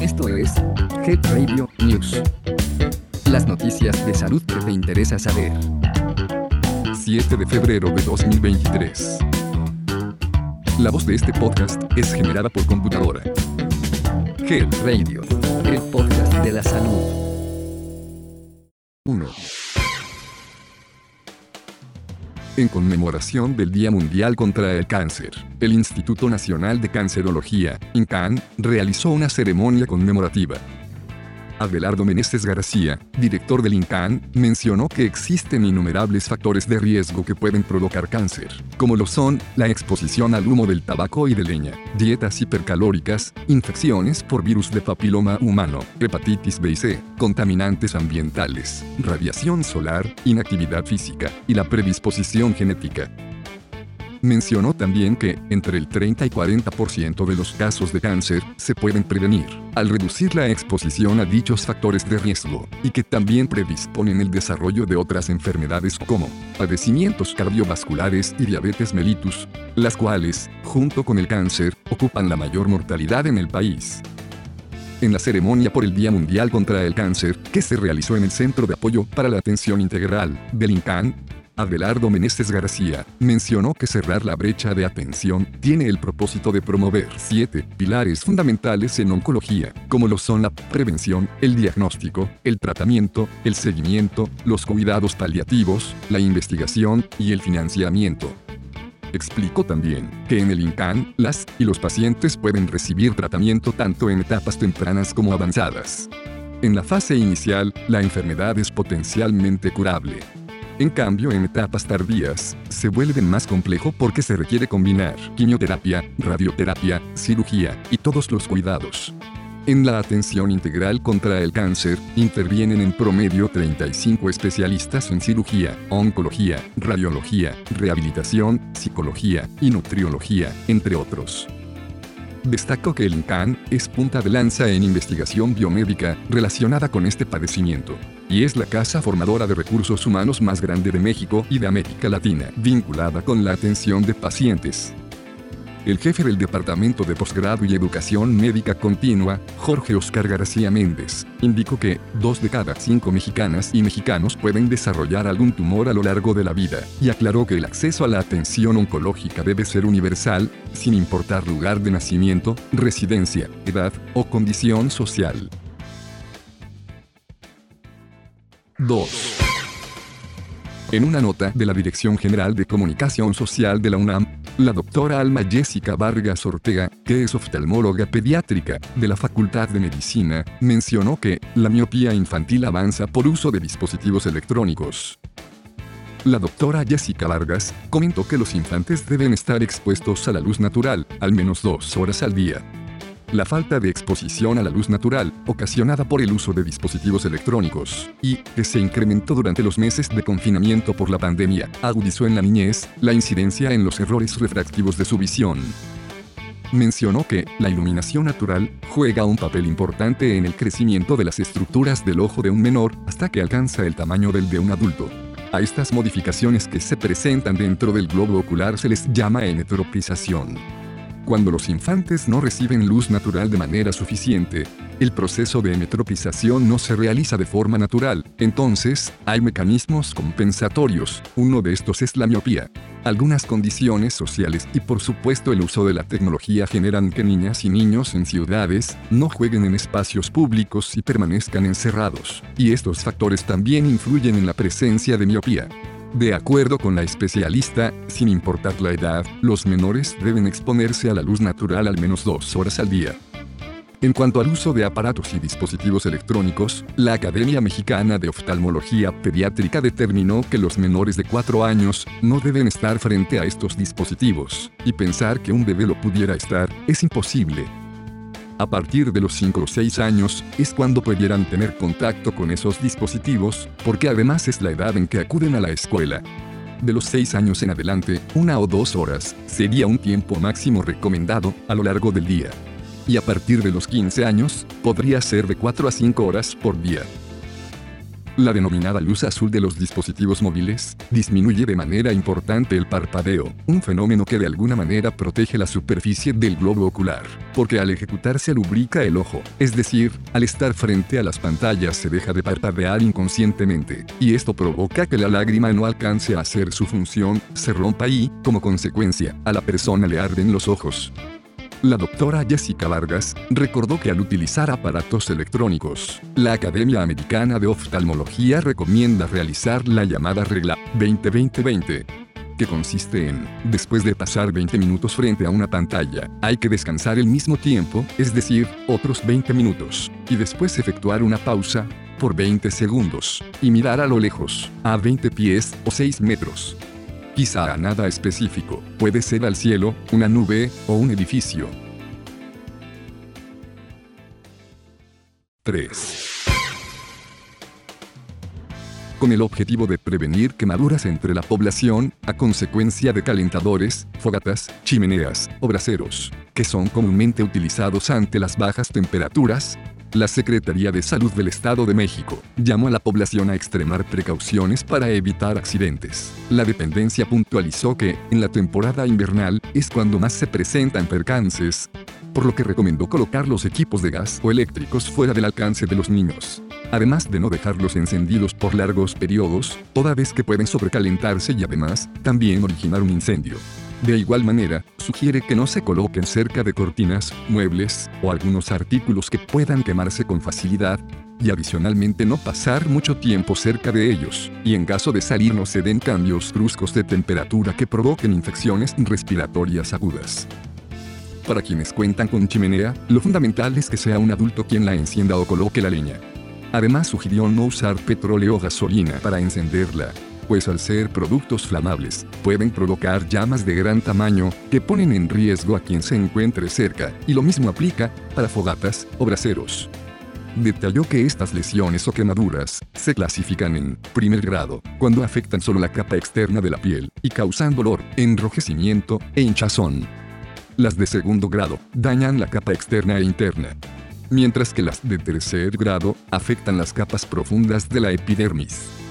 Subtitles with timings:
[0.00, 0.52] Esto es
[1.06, 2.20] Head Radio News.
[3.30, 5.52] Las noticias de salud que te interesa saber.
[6.94, 9.18] 7 de febrero de 2023.
[10.78, 13.22] La voz de este podcast es generada por computadora.
[14.38, 15.22] Head Radio,
[15.64, 17.22] el podcast de la salud.
[19.04, 19.61] 1.
[22.54, 29.08] En conmemoración del Día Mundial contra el Cáncer, el Instituto Nacional de Cancerología, INCAN, realizó
[29.08, 30.56] una ceremonia conmemorativa.
[31.62, 37.62] Abelardo Meneses García, director del INCAN, mencionó que existen innumerables factores de riesgo que pueden
[37.62, 42.40] provocar cáncer, como lo son la exposición al humo del tabaco y de leña, dietas
[42.40, 50.14] hipercalóricas, infecciones por virus de papiloma humano, hepatitis B y C, contaminantes ambientales, radiación solar,
[50.24, 53.10] inactividad física y la predisposición genética.
[54.24, 59.02] Mencionó también que, entre el 30 y 40% de los casos de cáncer se pueden
[59.02, 64.30] prevenir, al reducir la exposición a dichos factores de riesgo, y que también predisponen el
[64.30, 71.26] desarrollo de otras enfermedades como padecimientos cardiovasculares y diabetes mellitus, las cuales, junto con el
[71.26, 74.02] cáncer, ocupan la mayor mortalidad en el país.
[75.00, 78.30] En la ceremonia por el Día Mundial contra el Cáncer, que se realizó en el
[78.30, 81.16] Centro de Apoyo para la Atención Integral del INCAN,
[81.56, 87.08] Abelardo Meneses García, mencionó que cerrar la brecha de atención tiene el propósito de promover
[87.16, 93.54] siete pilares fundamentales en oncología, como lo son la prevención, el diagnóstico, el tratamiento, el
[93.54, 98.32] seguimiento, los cuidados paliativos, la investigación y el financiamiento.
[99.12, 104.20] Explicó también que en el INCAN, las y los pacientes pueden recibir tratamiento tanto en
[104.20, 106.08] etapas tempranas como avanzadas.
[106.62, 110.20] En la fase inicial, la enfermedad es potencialmente curable.
[110.82, 117.00] En cambio, en etapas tardías, se vuelve más complejo porque se requiere combinar quimioterapia, radioterapia,
[117.14, 119.14] cirugía y todos los cuidados.
[119.66, 126.58] En la atención integral contra el cáncer, intervienen en promedio 35 especialistas en cirugía, oncología,
[126.76, 131.46] radiología, rehabilitación, psicología y nutriología, entre otros.
[132.42, 137.96] Destaco que el INCAN es punta de lanza en investigación biomédica relacionada con este padecimiento,
[138.28, 142.08] y es la casa formadora de recursos humanos más grande de México y de América
[142.08, 144.94] Latina, vinculada con la atención de pacientes.
[145.84, 151.76] El jefe del Departamento de Posgrado y Educación Médica Continua, Jorge Oscar García Méndez, indicó
[151.76, 156.34] que dos de cada cinco mexicanas y mexicanos pueden desarrollar algún tumor a lo largo
[156.34, 160.48] de la vida, y aclaró que el acceso a la atención oncológica debe ser universal,
[160.72, 165.50] sin importar lugar de nacimiento, residencia, edad o condición social.
[168.86, 169.38] 2.
[170.92, 174.26] En una nota de la Dirección General de Comunicación Social de la UNAM,
[174.58, 180.44] la doctora Alma Jessica Vargas Ortega, que es oftalmóloga pediátrica de la Facultad de Medicina,
[180.60, 185.18] mencionó que la miopía infantil avanza por uso de dispositivos electrónicos.
[186.24, 191.06] La doctora Jessica Vargas comentó que los infantes deben estar expuestos a la luz natural,
[191.20, 192.62] al menos dos horas al día,
[193.32, 198.10] la falta de exposición a la luz natural, ocasionada por el uso de dispositivos electrónicos,
[198.20, 202.42] y que se incrementó durante los meses de confinamiento por la pandemia, agudizó en la
[202.42, 205.60] niñez la incidencia en los errores refractivos de su visión.
[206.72, 212.04] Mencionó que la iluminación natural juega un papel importante en el crecimiento de las estructuras
[212.04, 215.08] del ojo de un menor hasta que alcanza el tamaño del de un adulto.
[215.52, 220.81] A estas modificaciones que se presentan dentro del globo ocular se les llama emetropización.
[221.32, 224.64] Cuando los infantes no reciben luz natural de manera suficiente,
[225.00, 231.62] el proceso de metropización no se realiza de forma natural, entonces, hay mecanismos compensatorios, uno
[231.62, 232.70] de estos es la miopía.
[233.04, 237.70] Algunas condiciones sociales y por supuesto el uso de la tecnología generan que niñas y
[237.70, 243.86] niños en ciudades no jueguen en espacios públicos y permanezcan encerrados, y estos factores también
[243.86, 245.66] influyen en la presencia de miopía.
[246.14, 251.22] De acuerdo con la especialista, sin importar la edad, los menores deben exponerse a la
[251.22, 253.16] luz natural al menos dos horas al día.
[254.02, 259.80] En cuanto al uso de aparatos y dispositivos electrónicos, la Academia Mexicana de Oftalmología Pediátrica
[259.80, 264.92] determinó que los menores de 4 años no deben estar frente a estos dispositivos, y
[264.92, 267.64] pensar que un bebé lo pudiera estar es imposible,
[268.58, 272.80] a partir de los 5 o 6 años es cuando pudieran tener contacto con esos
[272.80, 276.22] dispositivos, porque además es la edad en que acuden a la escuela.
[276.80, 281.54] De los 6 años en adelante, una o dos horas sería un tiempo máximo recomendado
[281.68, 282.50] a lo largo del día.
[283.06, 286.80] Y a partir de los 15 años, podría ser de 4 a 5 horas por
[286.80, 287.02] día.
[288.36, 293.82] La denominada luz azul de los dispositivos móviles, disminuye de manera importante el parpadeo, un
[293.82, 297.22] fenómeno que de alguna manera protege la superficie del globo ocular,
[297.54, 302.08] porque al ejecutarse lubrica el ojo, es decir, al estar frente a las pantallas se
[302.08, 306.86] deja de parpadear inconscientemente, y esto provoca que la lágrima no alcance a hacer su
[306.86, 311.12] función, se rompa y, como consecuencia, a la persona le arden los ojos.
[311.82, 318.60] La doctora Jessica Vargas recordó que al utilizar aparatos electrónicos, la Academia Americana de Oftalmología
[318.60, 322.04] recomienda realizar la llamada regla 20-20-20
[322.56, 327.18] que consiste en, después de pasar 20 minutos frente a una pantalla, hay que descansar
[327.18, 331.88] el mismo tiempo, es decir, otros 20 minutos, y después efectuar una pausa,
[332.20, 336.76] por 20 segundos, y mirar a lo lejos, a 20 pies o 6 metros,
[337.34, 341.66] Quizá a nada específico, puede ser al cielo, una nube, o un edificio.
[345.62, 346.32] 3.
[349.18, 355.48] Con el objetivo de prevenir quemaduras entre la población, a consecuencia de calentadores, fogatas, chimeneas
[355.60, 359.78] o braseros, que son comúnmente utilizados ante las bajas temperaturas,
[360.14, 364.84] la Secretaría de Salud del Estado de México llamó a la población a extremar precauciones
[364.84, 366.32] para evitar accidentes.
[366.50, 371.88] La dependencia puntualizó que, en la temporada invernal, es cuando más se presentan percances,
[372.34, 375.96] por lo que recomendó colocar los equipos de gas o eléctricos fuera del alcance de
[375.96, 376.62] los niños.
[376.90, 382.10] Además de no dejarlos encendidos por largos periodos, toda vez que pueden sobrecalentarse y además,
[382.22, 383.56] también originar un incendio.
[384.02, 389.28] De igual manera, sugiere que no se coloquen cerca de cortinas, muebles o algunos artículos
[389.28, 390.98] que puedan quemarse con facilidad,
[391.40, 395.66] y adicionalmente no pasar mucho tiempo cerca de ellos, y en caso de salir no
[395.66, 400.46] se den cambios bruscos de temperatura que provoquen infecciones respiratorias agudas.
[401.46, 405.36] Para quienes cuentan con chimenea, lo fundamental es que sea un adulto quien la encienda
[405.36, 406.20] o coloque la leña.
[406.72, 410.12] Además sugirió no usar petróleo o gasolina para encenderla,
[410.48, 415.76] pues al ser productos flamables, pueden provocar llamas de gran tamaño que ponen en riesgo
[415.76, 419.88] a quien se encuentre cerca, y lo mismo aplica para fogatas o braseros.
[420.56, 425.90] Detalló que estas lesiones o quemaduras se clasifican en primer grado, cuando afectan solo la
[425.90, 430.06] capa externa de la piel y causan dolor, enrojecimiento e hinchazón.
[430.76, 433.76] Las de segundo grado dañan la capa externa e interna,
[434.28, 439.01] mientras que las de tercer grado afectan las capas profundas de la epidermis.